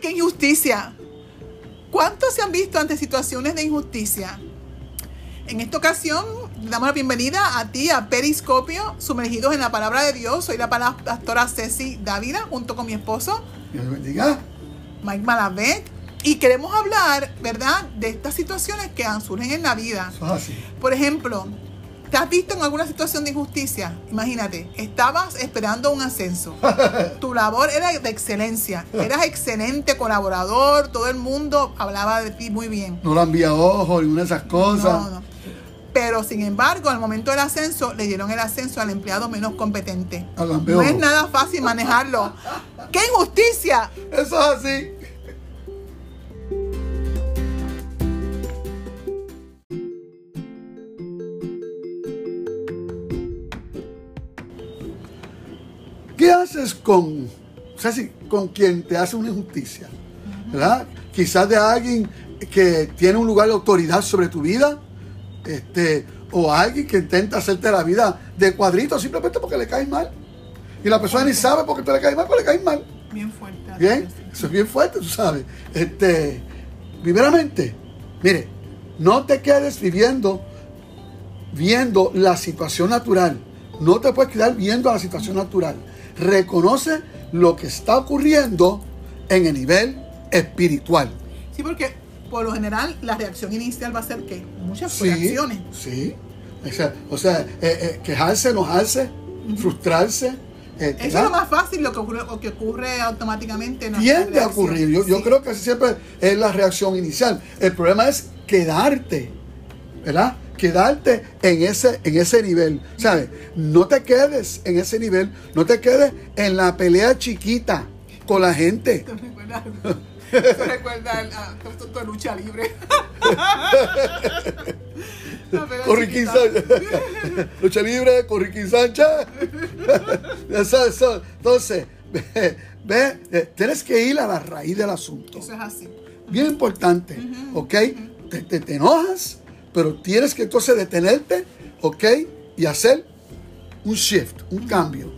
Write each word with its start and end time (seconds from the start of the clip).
qué 0.00 0.10
injusticia! 0.10 0.94
¿Cuántos 1.90 2.34
se 2.34 2.42
han 2.42 2.52
visto 2.52 2.78
ante 2.78 2.96
situaciones 2.96 3.54
de 3.54 3.64
injusticia? 3.64 4.40
En 5.46 5.60
esta 5.60 5.78
ocasión, 5.78 6.24
damos 6.62 6.88
la 6.88 6.92
bienvenida 6.92 7.58
a 7.58 7.70
ti, 7.70 7.90
a 7.90 8.08
Periscopio, 8.08 8.94
sumergidos 8.98 9.52
en 9.52 9.60
la 9.60 9.70
palabra 9.70 10.02
de 10.04 10.12
Dios. 10.12 10.44
Soy 10.44 10.56
la 10.56 10.70
pastora 10.70 11.48
Ceci 11.48 11.98
Dávila, 12.02 12.46
junto 12.48 12.76
con 12.76 12.86
mi 12.86 12.92
esposo. 12.92 13.44
Dios 13.72 13.90
bendiga. 13.90 14.38
Mike 15.02 15.24
Malavet. 15.24 15.90
Y 16.22 16.36
queremos 16.36 16.74
hablar, 16.74 17.34
¿verdad?, 17.42 17.88
de 17.96 18.10
estas 18.10 18.34
situaciones 18.34 18.90
que 18.94 19.04
surgen 19.24 19.50
en 19.50 19.62
la 19.62 19.74
vida. 19.74 20.12
Por 20.80 20.92
ejemplo, 20.92 21.46
¿te 22.10 22.16
has 22.16 22.28
visto 22.28 22.54
en 22.54 22.62
alguna 22.62 22.86
situación 22.86 23.24
de 23.24 23.30
injusticia? 23.30 23.96
Imagínate, 24.10 24.68
estabas 24.76 25.36
esperando 25.36 25.92
un 25.92 26.02
ascenso. 26.02 26.54
tu 27.20 27.34
labor 27.34 27.70
era 27.70 27.96
de 27.98 28.10
excelencia. 28.10 28.84
Eras 28.92 29.24
excelente 29.24 29.96
colaborador. 29.96 30.88
Todo 30.88 31.08
el 31.08 31.16
mundo 31.16 31.74
hablaba 31.78 32.20
de 32.20 32.30
ti 32.30 32.50
muy 32.50 32.68
bien. 32.68 33.00
No 33.02 33.14
lo 33.14 33.22
envía 33.22 33.54
ojo, 33.54 34.00
ninguna 34.00 34.22
de 34.22 34.26
esas 34.26 34.42
cosas. 34.42 35.04
No, 35.04 35.10
no. 35.10 35.22
Pero 35.92 36.22
sin 36.22 36.42
embargo, 36.42 36.88
al 36.88 37.00
momento 37.00 37.30
del 37.32 37.40
ascenso, 37.40 37.94
le 37.94 38.06
dieron 38.06 38.30
el 38.30 38.38
ascenso 38.38 38.80
al 38.80 38.90
empleado 38.90 39.28
menos 39.28 39.54
competente. 39.54 40.26
No 40.36 40.82
es 40.82 40.96
nada 40.96 41.28
fácil 41.28 41.62
manejarlo. 41.62 42.32
¡Qué 42.92 43.00
injusticia! 43.12 43.90
Eso 44.12 44.40
es 44.40 44.58
así. 44.58 44.99
Haces 56.50 56.74
con, 56.74 57.26
o 57.26 58.28
con 58.28 58.48
quien 58.48 58.82
te 58.82 58.96
hace 58.96 59.16
una 59.16 59.28
injusticia? 59.28 59.88
¿Verdad? 60.52 60.86
Quizás 61.12 61.48
de 61.48 61.56
alguien 61.56 62.08
que 62.50 62.90
tiene 62.96 63.18
un 63.18 63.26
lugar 63.26 63.46
de 63.46 63.54
autoridad 63.54 64.02
sobre 64.02 64.28
tu 64.28 64.40
vida 64.40 64.78
este, 65.44 66.06
o 66.32 66.52
alguien 66.52 66.86
que 66.86 66.98
intenta 66.98 67.38
hacerte 67.38 67.70
la 67.70 67.82
vida 67.82 68.20
de 68.36 68.54
cuadrito 68.54 68.98
simplemente 68.98 69.38
porque 69.38 69.56
le 69.56 69.66
caes 69.66 69.88
mal. 69.88 70.10
Y 70.82 70.88
la 70.88 71.00
persona 71.00 71.24
ni 71.24 71.34
sabe 71.34 71.64
porque 71.64 71.82
tú 71.82 71.92
le 71.92 72.00
caes 72.00 72.16
mal, 72.16 72.26
porque 72.26 72.42
le 72.42 72.46
caes 72.46 72.64
mal. 72.64 72.84
Bien 73.12 73.30
fuerte. 73.30 73.58
Bien, 73.78 74.08
eso 74.32 74.46
es 74.46 74.52
bien 74.52 74.66
fuerte, 74.66 74.98
tú 74.98 75.04
sabes. 75.04 75.44
Este, 75.74 76.42
primeramente, 77.02 77.74
mire, 78.22 78.48
no 78.98 79.24
te 79.24 79.40
quedes 79.40 79.80
viviendo, 79.80 80.42
viendo 81.52 82.10
la 82.14 82.36
situación 82.36 82.90
natural. 82.90 83.38
No 83.80 84.00
te 84.00 84.12
puedes 84.12 84.32
quedar 84.32 84.54
viendo 84.54 84.92
la 84.92 84.98
situación 84.98 85.36
natural. 85.36 85.76
Reconoce 86.20 87.02
lo 87.32 87.56
que 87.56 87.66
está 87.66 87.96
ocurriendo 87.96 88.82
en 89.28 89.46
el 89.46 89.54
nivel 89.54 90.00
espiritual. 90.30 91.10
Sí, 91.56 91.62
porque 91.62 91.94
por 92.30 92.44
lo 92.44 92.52
general 92.52 92.96
la 93.02 93.16
reacción 93.16 93.52
inicial 93.52 93.94
va 93.94 94.00
a 94.00 94.04
ser 94.04 94.24
que 94.26 94.44
muchas 94.64 94.98
reacciones. 95.00 95.58
Sí, 95.72 96.14
o 97.10 97.16
sea, 97.18 97.40
eh, 97.40 97.46
eh, 97.60 98.00
quejarse, 98.04 98.50
enojarse, 98.50 99.10
frustrarse. 99.56 100.34
Eh, 100.78 100.96
Eso 100.98 101.18
es 101.18 101.24
lo 101.24 101.30
más 101.30 101.48
fácil, 101.48 101.82
lo 101.82 101.92
que 101.92 101.98
ocurre, 101.98 102.20
que 102.40 102.48
ocurre 102.48 103.00
automáticamente. 103.00 103.90
Tiende 103.90 104.40
a 104.40 104.46
ocurrir. 104.46 104.88
Yo, 104.88 105.06
yo 105.06 105.22
creo 105.22 105.42
que 105.42 105.54
siempre 105.54 105.96
es 106.20 106.38
la 106.38 106.52
reacción 106.52 106.96
inicial. 106.96 107.42
El 107.60 107.74
problema 107.74 108.08
es 108.08 108.26
quedarte, 108.46 109.30
¿verdad? 110.04 110.36
Quedarte 110.60 111.22
en 111.40 111.62
ese, 111.62 112.00
en 112.04 112.18
ese 112.18 112.42
nivel. 112.42 112.82
¿Sabes? 112.98 113.30
No 113.56 113.88
te 113.88 114.02
quedes 114.02 114.60
en 114.64 114.78
ese 114.78 114.98
nivel. 114.98 115.32
No 115.54 115.64
te 115.64 115.80
quedes 115.80 116.12
en 116.36 116.54
la 116.54 116.76
pelea 116.76 117.16
chiquita 117.16 117.86
con 118.26 118.42
la 118.42 118.52
gente. 118.52 119.06
Eso 120.32 120.64
recuerda 120.66 121.30
a, 121.32 121.56
tu, 121.78 122.00
lucha 122.06 122.36
libre. 122.36 122.72
Corriquín 125.86 126.26
Sánchez. 126.26 126.64
lucha 127.62 127.80
libre, 127.80 128.26
Corriquín 128.26 128.68
Sánchez. 128.68 129.06
Entonces, 131.38 131.86
ve, 132.84 133.18
eh, 133.32 133.52
tienes 133.56 133.82
que 133.82 134.04
ir 134.04 134.20
a 134.20 134.26
la 134.26 134.40
raíz 134.40 134.76
del 134.76 134.90
asunto. 134.90 135.38
Eso 135.38 135.54
es 135.54 135.60
así. 135.60 135.88
Bien 136.28 136.44
importante, 136.44 137.18
¿ok? 137.54 137.74
te, 138.30 138.60
te, 138.60 138.74
enojas, 138.74 139.39
pero 139.72 139.94
tienes 139.94 140.34
que 140.34 140.42
entonces 140.42 140.76
detenerte, 140.76 141.44
¿ok? 141.80 142.04
Y 142.56 142.66
hacer 142.66 143.04
un 143.84 143.94
shift, 143.94 144.42
un 144.50 144.66
cambio. 144.66 145.12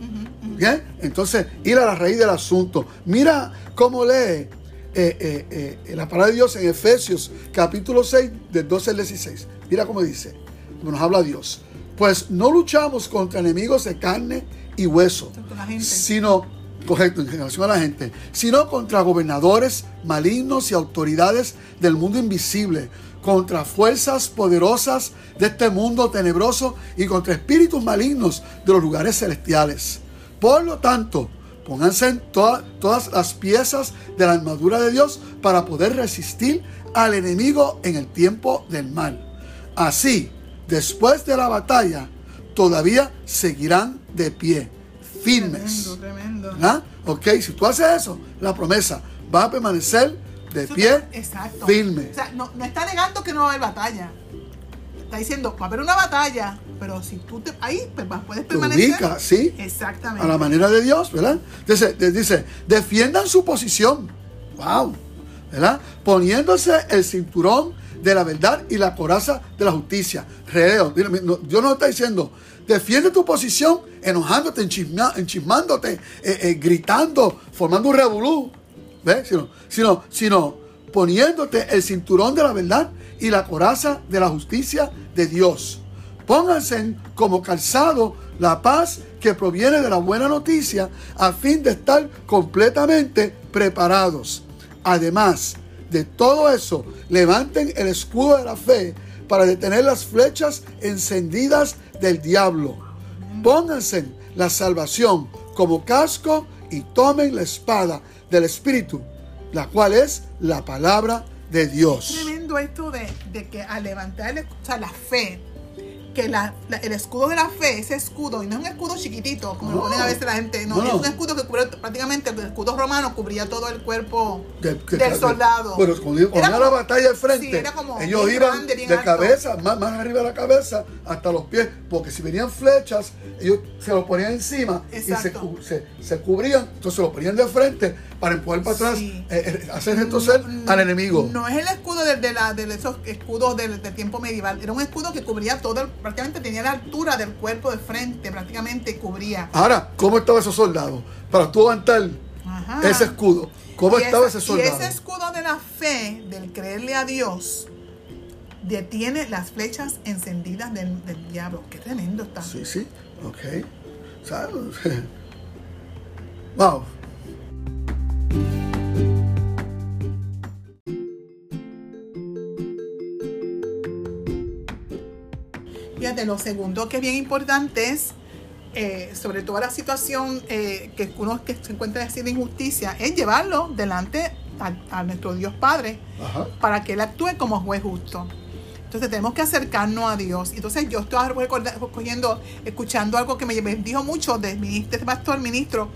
¿ok? 0.55 0.63
Entonces, 1.01 1.47
ir 1.63 1.77
a 1.77 1.85
la 1.85 1.95
raíz 1.95 2.17
del 2.17 2.29
asunto. 2.29 2.85
Mira 3.05 3.51
cómo 3.75 4.05
lee 4.05 4.11
eh, 4.11 4.49
eh, 4.95 5.79
eh, 5.85 5.95
la 5.95 6.07
palabra 6.07 6.27
de 6.27 6.35
Dios 6.35 6.55
en 6.55 6.69
Efesios 6.69 7.31
capítulo 7.51 8.03
6, 8.03 8.31
del 8.51 8.67
12 8.67 8.91
al 8.91 8.97
16. 8.97 9.47
Mira 9.69 9.85
cómo 9.85 10.01
dice, 10.01 10.35
como 10.79 10.91
nos 10.91 11.01
habla 11.01 11.23
Dios. 11.23 11.61
Pues 11.97 12.29
no 12.29 12.51
luchamos 12.51 13.07
contra 13.07 13.39
enemigos 13.39 13.85
de 13.85 13.97
carne 13.97 14.43
y 14.75 14.85
hueso, 14.87 15.31
sino, 15.79 16.45
correcto, 16.87 17.21
en 17.21 17.27
relación 17.27 17.63
a 17.65 17.75
la 17.75 17.79
gente, 17.79 18.11
sino 18.31 18.67
contra 18.67 19.01
gobernadores 19.01 19.85
malignos 20.03 20.71
y 20.71 20.73
autoridades 20.73 21.55
del 21.79 21.93
mundo 21.93 22.17
invisible, 22.17 22.89
contra 23.23 23.65
fuerzas 23.65 24.27
poderosas 24.27 25.13
de 25.39 25.47
este 25.47 25.69
mundo 25.69 26.11
tenebroso 26.11 26.75
y 26.97 27.07
contra 27.07 27.33
espíritus 27.33 27.83
malignos 27.83 28.43
de 28.65 28.73
los 28.73 28.81
lugares 28.81 29.17
celestiales. 29.17 30.01
Por 30.39 30.63
lo 30.63 30.77
tanto, 30.77 31.29
Pónganse 31.65 32.09
en 32.09 32.21
todas 32.31 33.11
las 33.11 33.33
piezas 33.33 33.93
de 34.17 34.25
la 34.25 34.33
armadura 34.33 34.81
de 34.81 34.91
Dios 34.91 35.19
para 35.41 35.65
poder 35.65 35.95
resistir 35.95 36.61
al 36.93 37.13
enemigo 37.13 37.79
en 37.83 37.95
el 37.95 38.07
tiempo 38.07 38.65
del 38.69 38.91
mal. 38.91 39.39
Así, 39.75 40.29
después 40.67 41.25
de 41.25 41.37
la 41.37 41.47
batalla, 41.47 42.09
todavía 42.53 43.11
seguirán 43.25 43.99
de 44.13 44.29
pie, 44.31 44.69
firmes. 45.23 45.83
Tremendo, 45.99 46.49
tremendo. 46.49 46.57
¿Ah? 46.61 46.81
Ok, 47.05 47.27
si 47.41 47.53
tú 47.53 47.65
haces 47.65 48.01
eso, 48.01 48.19
la 48.41 48.53
promesa 48.53 49.01
va 49.33 49.45
a 49.45 49.51
permanecer 49.51 50.17
de 50.53 50.67
pie, 50.67 51.01
firme. 51.65 52.09
O 52.11 52.13
sea, 52.13 52.31
no, 52.33 52.51
no 52.55 52.65
está 52.65 52.85
negando 52.85 53.23
que 53.23 53.33
no 53.33 53.41
va 53.41 53.45
a 53.47 53.49
haber 53.49 53.61
batalla. 53.61 54.11
Está 55.03 55.17
diciendo, 55.17 55.55
va 55.59 55.65
a 55.65 55.67
haber 55.67 55.81
una 55.81 55.95
batalla, 55.95 56.57
pero 56.79 57.03
si 57.03 57.17
tú 57.17 57.39
te, 57.39 57.53
ahí 57.61 57.81
pues, 57.93 58.07
puedes 58.25 58.45
permanecer. 58.45 58.91
Ubica, 58.91 59.19
sí. 59.19 59.53
Exactamente. 59.57 60.25
A 60.25 60.27
la 60.27 60.37
manera 60.37 60.69
de 60.69 60.81
Dios, 60.81 61.11
¿verdad? 61.11 61.37
Entonces, 61.59 61.97
dice, 62.13 62.45
defiendan 62.67 63.27
su 63.27 63.45
posición. 63.45 64.09
Wow. 64.57 64.95
¿Verdad? 65.51 65.79
Poniéndose 66.03 66.73
el 66.89 67.03
cinturón 67.03 67.75
de 68.01 68.15
la 68.15 68.23
verdad 68.23 68.63
y 68.69 68.77
la 68.77 68.95
coraza 68.95 69.41
de 69.57 69.65
la 69.65 69.71
justicia. 69.71 70.25
Reo, 70.51 70.91
Dios 70.91 71.63
no 71.63 71.73
está 71.73 71.87
diciendo, 71.87 72.31
defiende 72.67 73.11
tu 73.11 73.23
posición 73.23 73.81
enojándote, 74.01 74.61
enchismándote, 74.61 75.93
eh, 75.93 75.99
eh, 76.41 76.53
gritando, 76.59 77.39
formando 77.51 77.89
un 77.89 77.95
revolú. 77.95 78.51
¿Ves? 79.03 79.27
Sino, 79.27 79.49
sino, 79.67 80.03
sino 80.09 80.57
poniéndote 80.91 81.67
el 81.69 81.83
cinturón 81.83 82.35
de 82.35 82.43
la 82.43 82.53
verdad 82.53 82.91
y 83.19 83.29
la 83.29 83.45
coraza 83.45 84.01
de 84.09 84.19
la 84.19 84.29
justicia 84.29 84.91
de 85.15 85.27
Dios. 85.27 85.81
Pónganse 86.25 86.95
como 87.15 87.41
calzado 87.41 88.15
la 88.39 88.61
paz 88.61 88.99
que 89.19 89.33
proviene 89.33 89.81
de 89.81 89.89
la 89.89 89.97
buena 89.97 90.27
noticia 90.27 90.89
a 91.17 91.33
fin 91.33 91.63
de 91.63 91.71
estar 91.71 92.09
completamente 92.25 93.33
preparados. 93.51 94.43
Además 94.83 95.55
de 95.89 96.05
todo 96.05 96.49
eso, 96.49 96.85
levanten 97.09 97.73
el 97.75 97.87
escudo 97.87 98.37
de 98.37 98.45
la 98.45 98.55
fe 98.55 98.95
para 99.27 99.45
detener 99.45 99.85
las 99.85 100.05
flechas 100.05 100.63
encendidas 100.81 101.75
del 101.99 102.21
diablo. 102.21 102.77
Pónganse 103.43 104.05
la 104.35 104.49
salvación 104.49 105.27
como 105.55 105.85
casco 105.85 106.47
y 106.71 106.81
tomen 106.81 107.35
la 107.35 107.43
espada 107.43 108.01
del 108.33 108.43
Espíritu, 108.45 108.99
la 109.53 109.67
cual 109.67 109.93
es 109.93 110.23
la 110.39 110.65
palabra 110.65 111.23
de 111.51 111.67
Dios. 111.67 112.19
tremendo 112.23 112.57
esto 112.57 112.89
de, 112.89 113.07
de 113.31 113.47
que 113.47 113.61
al 113.61 113.83
levantar 113.83 114.33
la 114.79 114.89
fe, 114.89 115.39
que 116.13 116.27
la, 116.27 116.53
el 116.81 116.91
escudo 116.91 117.27
de 117.27 117.35
la 117.35 117.49
fe, 117.49 117.79
ese 117.79 117.95
escudo, 117.95 118.43
y 118.43 118.47
no 118.47 118.55
es 118.55 118.61
un 118.61 118.67
escudo 118.67 118.95
chiquitito, 118.97 119.57
como 119.57 119.71
lo 119.71 119.81
ponen 119.81 120.01
a 120.01 120.05
veces 120.05 120.23
la 120.23 120.33
gente, 120.33 120.65
no, 120.65 120.83
es 120.83 120.93
un 120.93 121.05
escudo 121.05 121.35
que 121.35 121.43
cubre 121.43 121.65
prácticamente, 121.67 122.29
el 122.29 122.39
escudo 122.39 122.77
romano 122.77 123.15
cubría 123.15 123.47
todo 123.47 123.69
el 123.69 123.81
cuerpo 123.81 124.45
del 124.61 125.15
soldado. 125.19 125.75
Pero 125.77 126.01
cuando 126.01 126.21
iban 126.21 126.51
la 126.51 126.69
batalla 126.69 127.09
de 127.09 127.15
frente, 127.15 127.63
ellos 128.01 128.31
iban 128.31 128.67
de 128.67 129.01
cabeza, 129.03 129.57
más, 129.57 129.79
más, 129.79 129.93
arriba 129.93 130.19
de 130.19 130.25
la 130.25 130.33
cabeza, 130.33 130.85
hasta 131.05 131.31
los 131.31 131.45
pies, 131.45 131.67
porque 131.89 132.11
si 132.11 132.21
venían 132.21 132.49
flechas, 132.49 133.11
ellos 133.39 133.59
se 133.79 133.91
lo 133.91 134.05
ponían 134.05 134.33
encima 134.33 134.83
y 134.91 135.01
se, 135.01 135.15
se, 135.15 135.33
se, 136.01 136.21
cubrían, 136.21 136.69
entonces 136.75 136.99
lo 136.99 137.11
ponían 137.11 137.35
de 137.35 137.47
frente 137.47 137.95
para 138.23 138.35
empujar 138.35 138.63
para 138.63 138.75
atrás, 138.77 138.99
eh, 139.01 139.25
eh, 139.29 139.69
hacer 139.73 139.97
retroceder 139.97 140.45
al 140.67 140.79
enemigo. 140.79 141.29
No 141.33 141.45
es 141.45 141.57
el 141.57 141.67
escudo 141.67 142.05
de, 142.05 142.15
de, 142.15 142.31
la, 142.31 142.53
de 142.53 142.73
esos 142.73 142.95
escudos 143.03 143.57
del, 143.57 143.81
del 143.81 143.93
tiempo 143.93 144.21
medieval, 144.21 144.61
era 144.63 144.71
un 144.71 144.79
escudo 144.79 145.11
que 145.11 145.25
cubría 145.25 145.59
todo 145.59 145.81
el 145.81 145.89
prácticamente 145.89 146.39
tenía 146.39 146.63
la 146.63 146.71
altura 146.71 147.17
del 147.17 147.33
cuerpo 147.33 147.69
de 147.69 147.79
frente, 147.79 148.31
prácticamente 148.31 148.97
cubría. 148.97 149.49
Ahora, 149.51 149.89
¿cómo 149.97 150.19
estaban 150.19 150.41
esos 150.41 150.55
soldados? 150.55 151.03
Para 151.29 151.51
tú 151.51 151.59
aguantar 151.59 152.11
ese 152.81 153.03
escudo. 153.03 153.49
¿Cómo 153.75 153.97
estaba 153.97 154.25
ese 154.25 154.39
soldado? 154.39 154.69
Y 154.69 154.71
ese 154.71 154.87
escudo 154.87 155.33
de 155.33 155.41
la 155.41 155.57
fe, 155.57 156.23
del 156.29 156.53
creerle 156.53 156.95
a 156.95 157.03
Dios, 157.03 157.67
detiene 158.61 159.27
las 159.27 159.51
flechas 159.51 159.95
encendidas 160.05 160.73
del, 160.73 160.95
diablo. 161.29 161.61
Qué 161.69 161.77
tremendo 161.77 162.23
está. 162.23 162.41
Sí, 162.41 162.63
sí. 162.63 162.87
Ok. 163.25 163.65
wow. 166.55 166.83
Fíjate, 176.13 176.27
lo 176.27 176.37
segundo 176.37 176.87
que 176.87 176.97
es 176.97 177.01
bien 177.01 177.15
importante 177.15 177.89
es, 177.89 178.11
eh, 178.75 179.11
sobre 179.19 179.41
toda 179.41 179.61
la 179.61 179.71
situación 179.71 180.43
eh, 180.47 180.91
que 180.95 181.11
uno 181.17 181.43
que 181.43 181.55
se 181.55 181.71
encuentra 181.71 182.03
así 182.03 182.21
de 182.21 182.29
injusticia, 182.29 182.95
es 182.99 183.15
llevarlo 183.15 183.69
delante 183.75 184.31
a, 184.91 185.01
nuestro 185.01 185.33
Dios 185.33 185.55
Padre 185.55 185.97
para 186.61 186.83
que 186.83 186.93
Él 186.93 187.01
actúe 187.01 187.35
como 187.35 187.61
juez 187.61 187.81
justo. 187.81 188.27
Entonces 188.85 189.09
tenemos 189.09 189.33
que 189.33 189.41
acercarnos 189.41 190.05
a 190.05 190.15
Dios. 190.15 190.51
Entonces 190.55 190.87
yo 190.87 190.99
estoy 190.99 191.27
recogiendo, 191.29 192.39
escuchando 192.63 193.17
algo 193.17 193.35
que 193.35 193.47
me 193.47 193.55
dijo 193.77 194.03
mucho 194.03 194.37
de, 194.37 194.55
mi, 194.55 194.77
este 194.77 194.99
pastor, 194.99 195.39
ministro, 195.39 195.89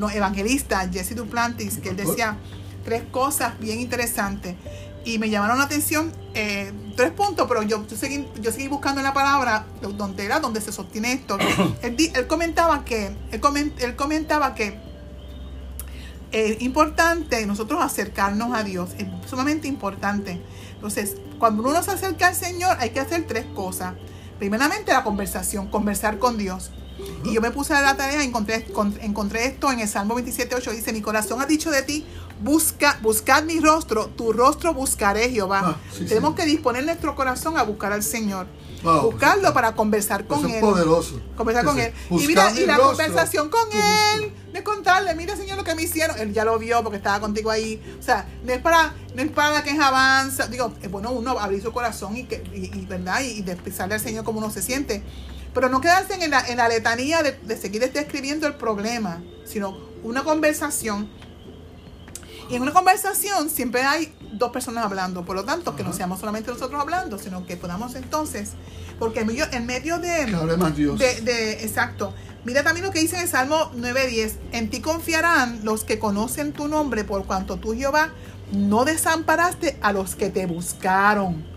no, 0.00 0.08
evangelista 0.08 0.88
Jesse 0.90 1.14
Duplantis, 1.14 1.76
que 1.80 1.90
él 1.90 1.96
decía 1.96 2.38
tres 2.82 3.02
cosas 3.10 3.60
bien 3.60 3.78
interesantes 3.78 4.54
y 5.04 5.18
me 5.18 5.28
llamaron 5.28 5.58
la 5.58 5.64
atención 5.64 6.12
eh, 6.32 6.72
tres 6.98 7.12
puntos, 7.12 7.46
pero 7.46 7.62
yo, 7.62 7.84
seguí, 7.96 8.28
yo 8.40 8.50
seguí 8.50 8.66
buscando 8.66 9.00
en 9.00 9.04
la 9.04 9.14
palabra 9.14 9.64
donde 9.80 10.24
era, 10.24 10.40
donde 10.40 10.60
se 10.60 10.72
sostiene 10.72 11.12
esto. 11.12 11.38
él, 11.82 12.26
comentaba 12.26 12.84
que, 12.84 13.14
él, 13.30 13.96
comentaba 13.96 14.56
que 14.56 14.80
es 16.32 16.60
importante 16.60 17.46
nosotros 17.46 17.80
acercarnos 17.80 18.52
a 18.52 18.64
Dios, 18.64 18.90
es 18.98 19.06
sumamente 19.30 19.68
importante. 19.68 20.42
Entonces, 20.74 21.18
cuando 21.38 21.62
uno 21.62 21.80
se 21.84 21.92
acerca 21.92 22.26
al 22.26 22.34
Señor, 22.34 22.76
hay 22.80 22.90
que 22.90 22.98
hacer 22.98 23.28
tres 23.28 23.46
cosas. 23.54 23.94
Primeramente, 24.40 24.92
la 24.92 25.04
conversación, 25.04 25.68
conversar 25.68 26.18
con 26.18 26.36
Dios. 26.36 26.72
Y 27.24 27.34
yo 27.34 27.40
me 27.40 27.50
puse 27.50 27.74
a 27.74 27.80
la 27.80 27.96
tarea, 27.96 28.22
encontré, 28.22 28.66
encontré 29.00 29.46
esto 29.46 29.70
en 29.70 29.80
el 29.80 29.88
Salmo 29.88 30.16
27.8, 30.18 30.70
dice, 30.72 30.92
mi 30.92 31.00
corazón 31.00 31.40
ha 31.40 31.46
dicho 31.46 31.70
de 31.70 31.82
ti, 31.82 32.06
busca, 32.42 32.98
buscad 33.02 33.42
mi 33.44 33.60
rostro, 33.60 34.06
tu 34.08 34.32
rostro 34.32 34.74
buscaré, 34.74 35.30
Jehová. 35.30 35.62
Ah, 35.64 35.76
Tenemos 36.08 36.34
que 36.34 36.44
disponer 36.46 36.84
nuestro 36.84 37.14
corazón 37.14 37.56
a 37.58 37.62
buscar 37.62 37.92
al 37.92 38.02
Señor. 38.02 38.46
Buscarlo 38.82 39.52
para 39.52 39.74
conversar 39.74 40.26
con 40.26 40.44
Él. 40.44 40.54
Es 40.56 40.60
poderoso. 40.60 41.20
Conversar 41.36 41.64
con 41.64 41.78
Él. 41.78 41.92
Y 42.10 42.26
mira, 42.26 42.52
y 42.52 42.64
la 42.64 42.78
conversación 42.78 43.50
con 43.50 43.68
Él, 43.72 44.32
de 44.52 44.62
contarle, 44.62 45.14
mira 45.14 45.36
Señor 45.36 45.56
lo 45.58 45.64
que 45.64 45.74
me 45.74 45.82
hicieron. 45.82 46.16
Él 46.18 46.32
ya 46.32 46.44
lo 46.44 46.58
vio 46.58 46.82
porque 46.82 46.98
estaba 46.98 47.20
contigo 47.20 47.50
ahí. 47.50 47.82
O 47.98 48.02
sea, 48.02 48.28
no 48.44 48.52
es 48.52 48.60
para, 48.60 48.94
no 49.14 49.22
es 49.22 49.30
para 49.30 49.62
que 49.62 49.70
avanza. 49.70 50.46
Digo, 50.46 50.72
bueno 50.90 51.10
uno 51.10 51.38
abrir 51.38 51.62
su 51.62 51.72
corazón 51.72 52.16
y, 52.16 52.24
que, 52.24 52.42
y, 52.54 52.86
¿verdad? 52.86 53.20
y, 53.22 53.40
y 53.40 53.80
al 53.80 54.00
Señor 54.00 54.24
como 54.24 54.38
uno 54.38 54.50
se 54.50 54.62
siente. 54.62 55.02
Pero 55.58 55.70
no 55.70 55.80
quedarse 55.80 56.14
en 56.22 56.30
la, 56.30 56.38
en 56.46 56.58
la 56.58 56.68
letanía 56.68 57.20
de, 57.24 57.32
de 57.32 57.56
seguir 57.56 57.80
describiendo 57.92 58.46
el 58.46 58.54
problema, 58.54 59.20
sino 59.44 59.76
una 60.04 60.22
conversación. 60.22 61.10
Y 62.48 62.54
en 62.54 62.62
una 62.62 62.72
conversación 62.72 63.50
siempre 63.50 63.82
hay 63.82 64.14
dos 64.34 64.52
personas 64.52 64.84
hablando, 64.84 65.24
por 65.24 65.34
lo 65.34 65.44
tanto, 65.44 65.74
que 65.74 65.82
no 65.82 65.92
seamos 65.92 66.20
solamente 66.20 66.52
nosotros 66.52 66.80
hablando, 66.80 67.18
sino 67.18 67.44
que 67.44 67.56
podamos 67.56 67.96
entonces, 67.96 68.50
porque 69.00 69.22
en 69.22 69.26
medio, 69.26 69.46
en 69.50 69.66
medio 69.66 69.98
de, 69.98 70.26
de, 70.26 71.20
de, 71.22 71.52
Exacto. 71.64 72.14
Mira 72.44 72.62
también 72.62 72.86
lo 72.86 72.92
que 72.92 73.00
dice 73.00 73.16
en 73.16 73.22
el 73.22 73.28
Salmo 73.28 73.72
9.10, 73.72 74.34
en 74.52 74.70
ti 74.70 74.80
confiarán 74.80 75.64
los 75.64 75.82
que 75.82 75.98
conocen 75.98 76.52
tu 76.52 76.68
nombre, 76.68 77.02
por 77.02 77.24
cuanto 77.24 77.56
tú, 77.56 77.74
Jehová, 77.74 78.12
no 78.52 78.84
desamparaste 78.84 79.76
a 79.82 79.92
los 79.92 80.14
que 80.14 80.30
te 80.30 80.46
buscaron. 80.46 81.47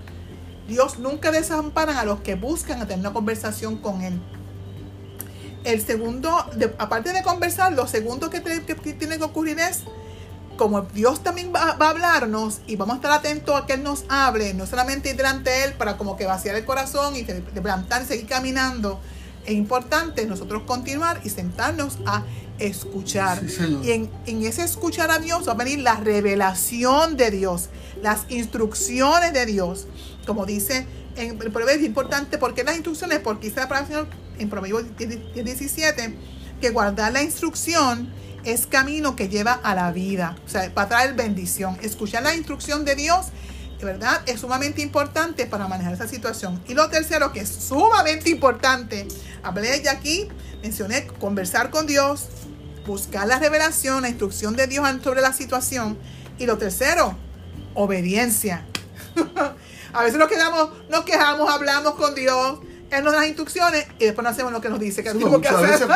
Dios 0.67 0.99
nunca 0.99 1.31
desampara 1.31 1.99
a 1.99 2.05
los 2.05 2.21
que 2.21 2.35
buscan 2.35 2.79
tener 2.79 2.99
una 2.99 3.13
conversación 3.13 3.77
con 3.77 4.01
Él. 4.01 4.21
El 5.63 5.85
segundo, 5.85 6.29
aparte 6.79 7.13
de 7.13 7.21
conversar, 7.23 7.73
lo 7.73 7.87
segundo 7.87 8.29
que, 8.29 8.41
tiene 8.41 9.17
que 9.17 9.23
ocurrir 9.23 9.59
es, 9.59 9.81
como 10.57 10.81
Dios 10.81 11.23
también 11.23 11.53
va, 11.53 11.77
a 11.79 11.89
hablarnos 11.89 12.61
y 12.65 12.75
vamos 12.75 12.95
a 12.95 12.97
estar 12.97 13.11
atentos 13.11 13.61
a 13.61 13.65
que 13.65 13.73
Él 13.73 13.83
nos 13.83 14.05
hable, 14.09 14.53
no 14.53 14.65
solamente 14.65 15.11
ir 15.11 15.15
delante 15.17 15.51
de 15.51 15.63
Él 15.65 15.73
para 15.73 15.97
como 15.97 16.17
que 16.17 16.25
vaciar 16.25 16.55
el 16.55 16.65
corazón 16.65 17.15
y 17.15 17.23
plantar 17.23 18.01
y 18.03 18.05
seguir 18.05 18.27
caminando. 18.27 18.99
Es 19.45 19.53
importante 19.53 20.25
nosotros 20.25 20.63
continuar 20.65 21.21
y 21.23 21.29
sentarnos 21.29 21.97
a 22.05 22.23
escuchar. 22.59 23.41
y 23.83 23.91
en, 23.91 24.09
en, 24.25 24.43
ese 24.43 24.63
escuchar 24.63 25.09
a 25.11 25.19
Dios 25.19 25.47
va 25.47 25.53
a 25.53 25.55
venir 25.55 25.79
la 25.79 25.95
revelación 25.95 27.17
de 27.17 27.31
Dios, 27.31 27.69
las 28.01 28.25
instrucciones 28.29 29.33
de 29.33 29.45
Dios 29.45 29.87
como 30.25 30.45
dice 30.45 30.85
en 31.15 31.41
el 31.41 31.51
proverbio, 31.51 31.81
es 31.81 31.83
importante 31.83 32.37
porque 32.37 32.63
las 32.63 32.75
instrucciones, 32.75 33.19
porque 33.19 33.47
dice 33.47 33.59
la 33.59 33.67
palabra 33.67 34.07
en 34.39 34.49
Proverbios 34.49 34.85
17, 34.97 36.15
que 36.59 36.69
guardar 36.69 37.11
la 37.11 37.23
instrucción 37.23 38.09
es 38.43 38.65
camino 38.65 39.15
que 39.15 39.29
lleva 39.29 39.53
a 39.53 39.75
la 39.75 39.91
vida, 39.91 40.35
o 40.45 40.49
sea, 40.49 40.73
para 40.73 40.89
traer 40.89 41.13
bendición. 41.13 41.77
Escuchar 41.81 42.23
la 42.23 42.35
instrucción 42.35 42.85
de 42.85 42.95
Dios, 42.95 43.27
verdad, 43.83 44.21
es 44.25 44.41
sumamente 44.41 44.81
importante 44.81 45.45
para 45.45 45.67
manejar 45.67 45.93
esa 45.93 46.07
situación. 46.07 46.61
Y 46.67 46.73
lo 46.73 46.89
tercero, 46.89 47.31
que 47.31 47.41
es 47.41 47.49
sumamente 47.49 48.29
importante, 48.29 49.07
hablé 49.43 49.81
ya 49.81 49.91
aquí, 49.91 50.27
mencioné 50.61 51.07
conversar 51.07 51.69
con 51.69 51.87
Dios, 51.87 52.27
buscar 52.85 53.27
la 53.27 53.39
revelación, 53.39 54.01
la 54.03 54.09
instrucción 54.09 54.55
de 54.55 54.67
Dios 54.67 54.87
sobre 55.03 55.21
la 55.21 55.33
situación. 55.33 55.97
Y 56.37 56.45
lo 56.45 56.57
tercero, 56.57 57.15
obediencia. 57.73 58.65
A 59.93 60.03
veces 60.03 60.17
nos 60.17 60.29
quedamos, 60.29 60.69
nos 60.89 61.03
quejamos, 61.03 61.49
hablamos 61.49 61.95
con 61.95 62.15
Dios, 62.15 62.59
Él 62.89 63.03
nos 63.03 63.13
da 63.13 63.27
instrucciones 63.27 63.85
y 63.99 64.05
después 64.05 64.23
no 64.23 64.29
hacemos 64.29 64.53
lo 64.53 64.61
que 64.61 64.69
nos 64.69 64.79
dice 64.79 65.03
que 65.03 65.09
hacer. 65.09 65.87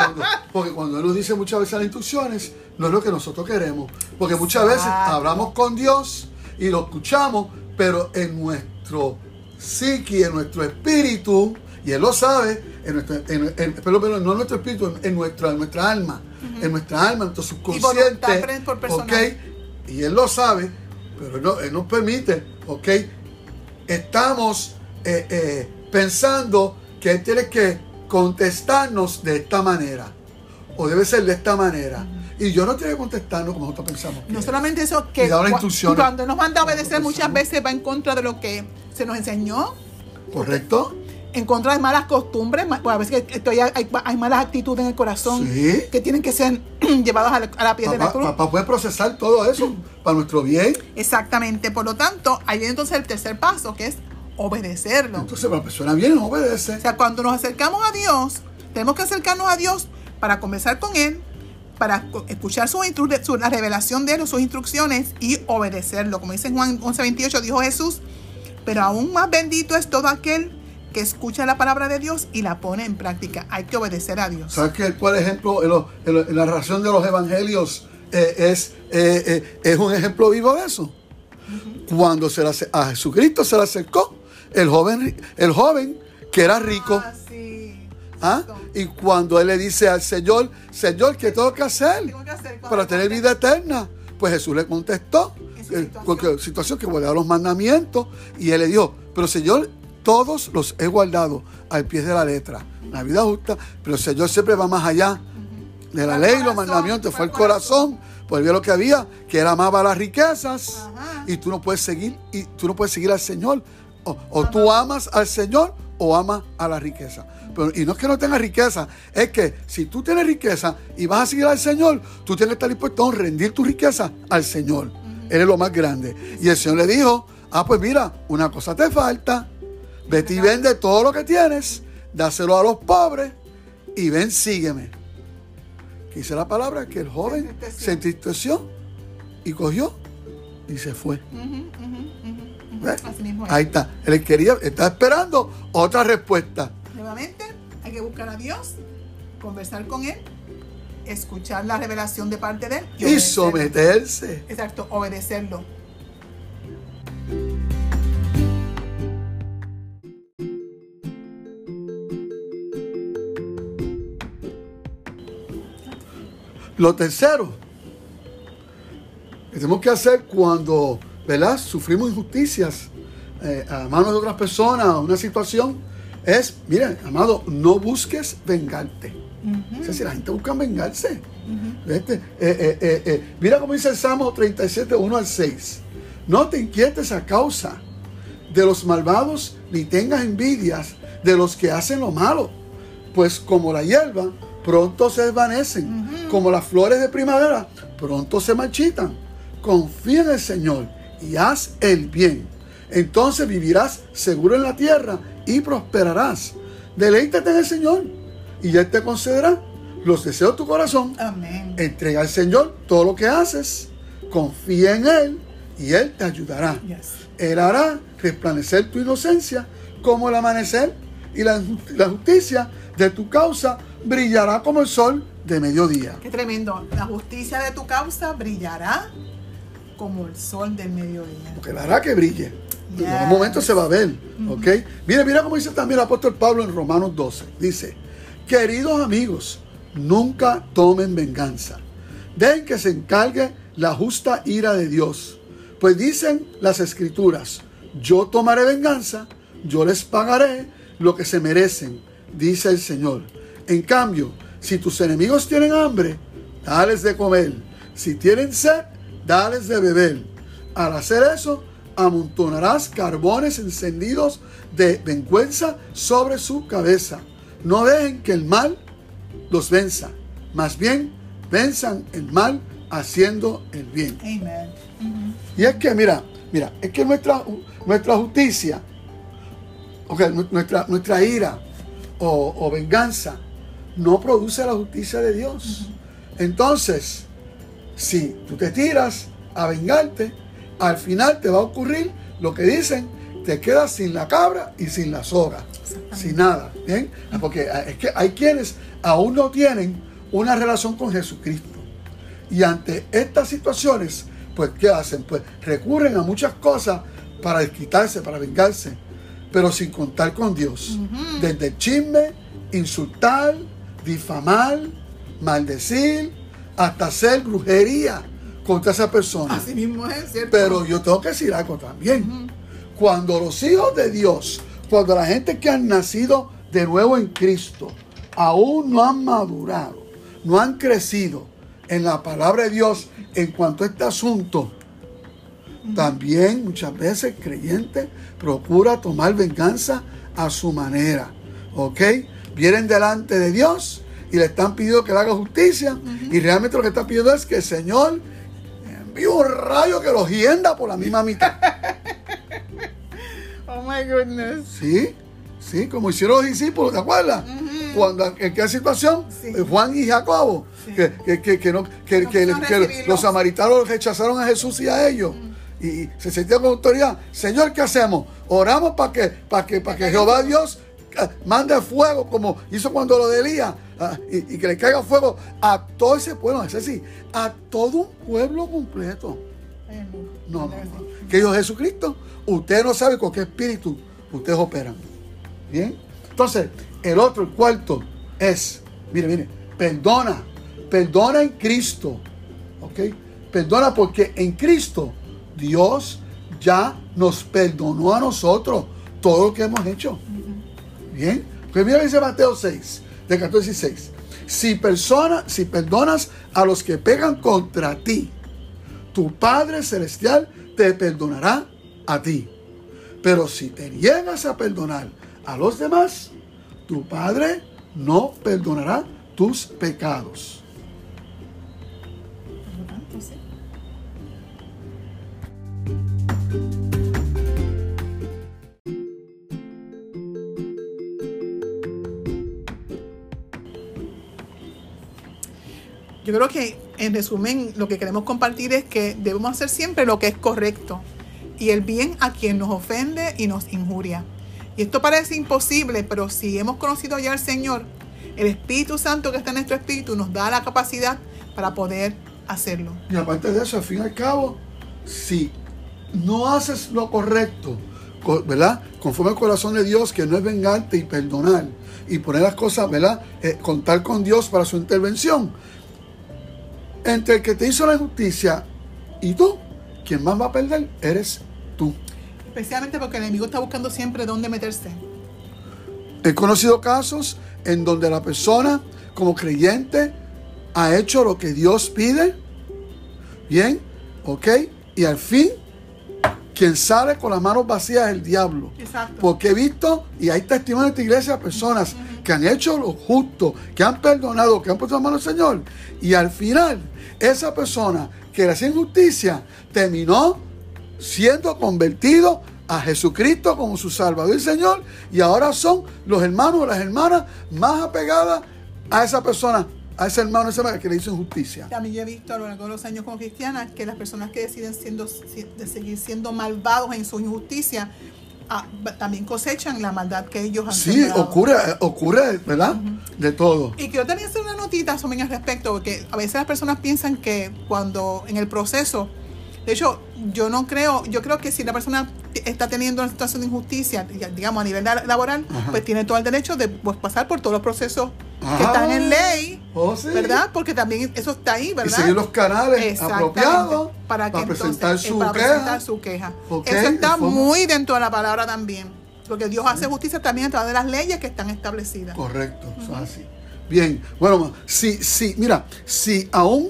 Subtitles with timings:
[0.51, 3.89] porque cuando Él nos dice muchas veces las instrucciones, no es lo que nosotros queremos.
[4.19, 6.27] Porque muchas veces hablamos con Dios
[6.57, 9.17] y lo escuchamos, pero en nuestro
[9.57, 11.55] psiqui, en nuestro espíritu,
[11.85, 13.23] y Él lo sabe, en nuestro,
[13.83, 16.21] pero, no en nuestro espíritu, en nuestra, en nuestra alma,
[16.61, 18.27] en nuestra alma, en nuestro subconsciente.
[19.87, 20.71] Y, y Él lo sabe,
[21.19, 22.87] pero no, Él nos permite, ¿ok?
[23.87, 30.11] estamos eh, eh, pensando que Él tiene que contestarnos de esta manera.
[30.77, 32.05] O debe ser de esta manera.
[32.37, 34.23] Y yo no tiene que contestarnos como nosotros pensamos.
[34.27, 35.29] no solamente eso, que
[35.95, 39.17] cuando nos manda a obedecer muchas veces va en contra de lo que se nos
[39.17, 39.73] enseñó.
[40.33, 40.95] Correcto.
[41.33, 43.23] En contra de malas costumbres, a veces
[44.05, 46.61] hay, malas actitudes en el corazón que tienen que ser
[47.03, 48.31] llevadas a la, piel de la cruz.
[48.31, 50.77] Para poder procesar todo eso para nuestro bien.
[50.95, 51.71] Exactamente.
[51.71, 53.97] Por lo tanto, ahí viene entonces el tercer paso, que es
[54.37, 55.19] obedecerlo.
[55.19, 56.75] Entonces, la persona bien obedece.
[56.75, 58.41] O sea, cuando nos acercamos a Dios,
[58.73, 59.87] tenemos que acercarnos a Dios
[60.19, 61.21] para conversar con Él,
[61.77, 62.79] para escuchar su,
[63.23, 66.19] su, la revelación de Él, sus instrucciones y obedecerlo.
[66.19, 68.01] Como dice Juan 11:28, dijo Jesús,
[68.65, 70.51] pero aún más bendito es todo aquel
[70.93, 73.45] que escucha la palabra de Dios y la pone en práctica.
[73.49, 74.53] Hay que obedecer a Dios.
[74.53, 74.93] ¿Sabes qué?
[74.93, 75.61] ¿Cuál ejemplo
[76.05, 80.65] en, la narración de los evangelios eh, es, eh, eh, es un ejemplo vivo de
[80.65, 80.91] eso?
[81.93, 84.15] Cuando se a Jesucristo se le acercó
[84.53, 85.99] el joven, el joven
[86.31, 87.03] que era rico.
[87.03, 87.24] Ah, sí.
[88.25, 88.43] ¿Ah?
[88.73, 92.11] Y cuando él le dice al Señor, Señor, ¿qué tengo que hacer,
[92.67, 93.87] para tener vida eterna?
[94.17, 96.39] Pues Jesús le contestó, situación?
[96.39, 98.07] situación que guardaba los mandamientos,
[98.39, 99.69] y él le dijo, pero Señor,
[100.01, 102.65] todos los he guardado al pie de la letra.
[102.83, 105.21] Una vida justa, pero el Señor siempre va más allá.
[105.93, 107.99] de la ley y los mandamientos, fue el corazón.
[108.27, 110.89] Pues vio lo que había, que él amaba las riquezas.
[111.27, 113.63] Y tú no puedes seguir, y tú no puedes seguir al Señor.
[114.03, 117.25] O, tú amas al Señor o amas a la riqueza.
[117.55, 121.05] Pero, y no es que no tengas riqueza, es que si tú tienes riqueza y
[121.05, 124.43] vas a seguir al Señor, tú tienes que estar dispuesto a rendir tu riqueza al
[124.43, 124.91] Señor.
[125.29, 126.15] Él es lo más grande.
[126.41, 129.49] Y el Señor le dijo, ah, pues mira, una cosa te falta.
[130.07, 131.81] Vete y vende todo lo que tienes,
[132.13, 133.31] dáselo a los pobres
[133.95, 134.91] y ven, sígueme.
[136.13, 138.69] Dice la palabra que el joven se entristeció
[139.43, 139.93] y cogió
[140.67, 141.19] y se fue.
[143.49, 143.89] Ahí está.
[144.05, 146.71] Él quería, está esperando otra respuesta.
[146.93, 147.45] Nuevamente,
[147.83, 148.75] hay que buscar a Dios,
[149.41, 150.21] conversar con Él,
[151.05, 154.43] escuchar la revelación de parte de Él y, someterse.
[154.49, 155.63] Exacto, obedecerlo.
[166.77, 167.53] Lo tercero
[169.49, 171.57] que tenemos que hacer cuando ¿verdad?
[171.57, 172.89] sufrimos injusticias
[173.43, 175.77] eh, a manos de otras personas, una situación,
[176.23, 179.13] es, mira, amado, no busques vengarte.
[179.79, 181.21] Es decir, la gente busca vengarse.
[181.87, 185.81] Eh, eh, mira cómo dice el Salmo 37, 1 al 6.
[186.27, 187.79] No te inquietes a causa
[188.51, 192.49] de los malvados, ni tengas envidias de los que hacen lo malo,
[193.13, 194.31] pues como la hierba,
[194.63, 197.67] pronto se desvanecen como las flores de primavera,
[197.97, 199.13] pronto se marchitan.
[199.61, 200.87] Confía en el Señor
[201.21, 202.47] y haz el bien.
[202.89, 206.53] Entonces vivirás seguro en la tierra y prosperarás.
[206.95, 208.03] Deleítate en el Señor
[208.61, 209.61] y Él te concederá
[210.05, 211.15] los deseos de tu corazón.
[211.19, 211.75] Amén.
[211.77, 213.89] Entrega al Señor todo lo que haces.
[214.29, 215.39] Confía en Él
[215.77, 216.79] y Él te ayudará.
[217.37, 219.67] Él hará resplandecer tu inocencia
[220.01, 220.93] como el amanecer
[221.33, 221.61] y la,
[221.95, 226.17] la justicia de tu causa brillará como el sol de mediodía.
[226.21, 226.87] Qué tremendo.
[226.95, 229.11] La justicia de tu causa brillará
[229.97, 231.53] como el sol del mediodía.
[231.55, 232.51] Porque la hará que brille.
[232.97, 234.15] En algún momento se va a ver.
[234.49, 234.67] ¿Ok?
[235.07, 237.45] Mira, mira cómo dice también el apóstol Pablo en Romanos 12.
[237.59, 237.95] Dice,
[238.47, 239.59] queridos amigos,
[239.95, 241.79] nunca tomen venganza.
[242.35, 245.39] Dejen que se encargue la justa ira de Dios.
[245.79, 247.61] Pues dicen las escrituras,
[248.01, 249.27] yo tomaré venganza,
[249.63, 250.67] yo les pagaré
[250.99, 251.99] lo que se merecen,
[252.33, 253.23] dice el Señor.
[253.67, 256.17] En cambio, si tus enemigos tienen hambre,
[256.65, 257.53] dales de comer.
[257.93, 258.83] Si tienen sed,
[259.25, 260.23] dales de beber.
[260.73, 261.63] Al hacer eso,
[261.95, 264.41] amontonarás carbones encendidos
[264.75, 267.19] de vergüenza sobre su cabeza.
[267.63, 268.77] No dejen que el mal
[269.49, 270.11] los venza.
[270.53, 271.13] Más bien,
[271.49, 274.17] venzan el mal haciendo el bien.
[275.57, 277.43] Y es que, mira, mira, es que nuestra,
[277.85, 278.81] nuestra justicia,
[280.07, 281.59] okay, nuestra, nuestra ira
[282.19, 283.37] o venganza,
[283.97, 285.89] no produce la justicia de Dios.
[286.37, 287.25] Entonces,
[287.95, 290.33] si tú te tiras a vengarte,
[290.79, 293.07] al final te va a ocurrir lo que dicen,
[293.45, 295.63] te quedas sin la cabra y sin la soga,
[296.13, 296.73] sin nada.
[296.85, 297.11] ¿bien?
[297.39, 301.79] Porque es que hay quienes aún no tienen una relación con Jesucristo.
[302.49, 304.25] Y ante estas situaciones,
[304.55, 305.23] pues, ¿qué hacen?
[305.23, 307.01] Pues recurren a muchas cosas
[307.41, 308.97] para desquitarse, para vengarse,
[309.51, 310.99] pero sin contar con Dios.
[311.41, 312.33] Desde chisme,
[312.71, 313.55] insultar,
[314.03, 314.79] difamar,
[315.41, 316.33] maldecir,
[316.77, 318.21] hasta hacer brujería
[318.65, 319.55] contra esa persona.
[319.55, 320.49] Así mismo es, ¿cierto?
[320.51, 322.51] Pero yo tengo que decir algo también.
[322.97, 327.87] Cuando los hijos de Dios, cuando la gente que han nacido de nuevo en Cristo,
[328.35, 330.05] aún no han madurado,
[330.43, 331.45] no han crecido
[331.87, 334.71] en la palabra de Dios en cuanto a este asunto,
[335.95, 340.03] también muchas veces creyente procura tomar venganza
[340.35, 341.31] a su manera.
[341.75, 342.01] ¿Ok?
[342.55, 344.01] vienen delante de Dios
[344.31, 345.97] y le están pidiendo que le haga justicia.
[346.31, 348.19] Y realmente lo que están pidiendo es que el Señor
[348.85, 351.53] envíe un rayo que los hienda por la misma mitad.
[353.67, 354.65] oh my goodness.
[354.79, 355.15] Sí,
[355.59, 357.43] sí, como hicieron los discípulos, ¿te acuerdas?
[357.95, 359.25] Cuando, ¿En qué situación?
[359.43, 360.67] Eh, Juan y Jacobo.
[360.95, 365.35] Que, que, que, no, que, los samaritanos rechazaron a Jesús y a ellos.
[365.79, 367.19] Y se sentían con autoridad.
[367.31, 368.27] Señor, ¿qué hacemos?
[368.47, 370.79] Oramos para que, para que, para que Jehová Dios
[371.45, 376.15] manda fuego como hizo cuando lo de ah, y, que le caiga fuego a todo
[376.15, 377.03] ese pueblo, es decir,
[377.33, 379.37] a todo un pueblo completo.
[380.47, 383.97] No, no, Jesucristo, usted no sabe con qué espíritu
[384.31, 384.95] ustedes operan.
[385.71, 385.95] Bien,
[386.29, 386.69] entonces
[387.01, 388.01] el otro, el cuarto
[388.39, 388.81] es,
[389.13, 390.43] mire, mire, perdona,
[390.89, 392.19] perdona en Cristo,
[392.81, 393.15] ¿ok?
[393.51, 395.13] Perdona porque en Cristo
[395.55, 396.19] Dios
[396.59, 398.85] ya nos perdonó a nosotros
[399.21, 400.19] todo lo que hemos hecho.
[401.15, 403.01] Bien, pues dice Mateo 6.
[403.29, 404.11] de 14 16.
[404.47, 408.29] Si, persona, si perdonas a los que pegan contra ti,
[409.13, 411.65] tu Padre Celestial te perdonará
[412.05, 412.49] a ti.
[413.23, 415.07] Pero si te niegas a perdonar
[415.45, 416.31] a los demás,
[416.85, 417.63] tu Padre
[417.95, 419.05] no perdonará
[419.35, 420.64] tus pecados.
[436.25, 440.17] Yo creo que en resumen lo que queremos compartir es que debemos hacer siempre lo
[440.17, 440.99] que es correcto
[441.59, 444.23] y el bien a quien nos ofende y nos injuria.
[444.75, 447.85] Y esto parece imposible, pero si hemos conocido ya al Señor,
[448.37, 451.19] el Espíritu Santo que está en nuestro espíritu nos da la capacidad
[451.55, 452.15] para poder
[452.47, 452.97] hacerlo.
[453.11, 454.57] Y aparte de eso, al fin y al cabo,
[455.05, 455.51] si
[456.11, 457.77] no haces lo correcto,
[458.47, 458.81] ¿verdad?
[458.99, 461.67] Conforme al corazón de Dios, que no es vengarte y perdonar
[462.07, 463.21] y poner las cosas, ¿verdad?
[463.43, 465.53] Eh, contar con Dios para su intervención
[467.05, 468.65] entre el que te hizo la injusticia
[469.21, 469.57] y tú,
[470.05, 471.41] quien más va a perder eres
[471.77, 471.93] tú.
[472.47, 474.89] Especialmente porque el enemigo está buscando siempre dónde meterse.
[476.23, 478.81] He conocido casos en donde la persona,
[479.13, 480.13] como creyente,
[480.73, 482.35] ha hecho lo que Dios pide.
[483.49, 483.79] Bien,
[484.25, 484.47] ok.
[484.95, 485.49] Y al fin,
[486.55, 488.71] quien sale con las manos vacías es el diablo.
[488.79, 489.17] Exacto.
[489.19, 493.53] Porque he visto, y hay testimonios de esta iglesia, personas que han hecho lo justo,
[493.75, 495.61] que han perdonado, que han puesto la mano al Señor.
[496.01, 496.81] Y al final,
[497.19, 500.37] esa persona que le hacía injusticia terminó
[500.97, 504.83] siendo convertido a Jesucristo como su Salvador y Señor.
[505.11, 508.41] Y ahora son los hermanos o las hermanas más apegadas
[508.89, 509.67] a esa persona
[509.97, 511.67] a ese hermano, esa hermana que le hizo injusticia.
[511.69, 514.31] También yo he visto a lo largo de los años como cristiana que las personas
[514.31, 517.91] que deciden siendo, de seguir siendo malvados en su injusticia
[518.47, 518.65] Ah,
[518.99, 522.75] también cosechan la maldad que ellos han Sí, ocurre, ocurre, ¿verdad?
[523.17, 523.73] De todo.
[523.77, 527.17] Y quiero también hacer una notita sobre al respecto, porque a veces las personas piensan
[527.17, 529.09] que cuando en el proceso,
[529.65, 529.99] de hecho,
[530.31, 534.03] yo no creo, yo creo que si la persona está teniendo una situación de injusticia,
[534.03, 537.61] digamos a nivel laboral, pues tiene todo el derecho de pues, pasar por todos los
[537.63, 538.11] procesos
[538.57, 540.49] que están en ley, oh, ¿verdad?
[540.53, 541.91] Porque también eso está ahí, ¿verdad?
[541.91, 546.33] Y seguir los canales apropiados para, que presentar, su para presentar su queja.
[546.65, 548.91] eso está muy dentro de la palabra también,
[549.27, 552.15] porque Dios hace justicia también a través de las leyes que están establecidas.
[552.15, 553.25] Correcto, así.
[553.69, 556.69] Bien, bueno, si, si, mira, si aún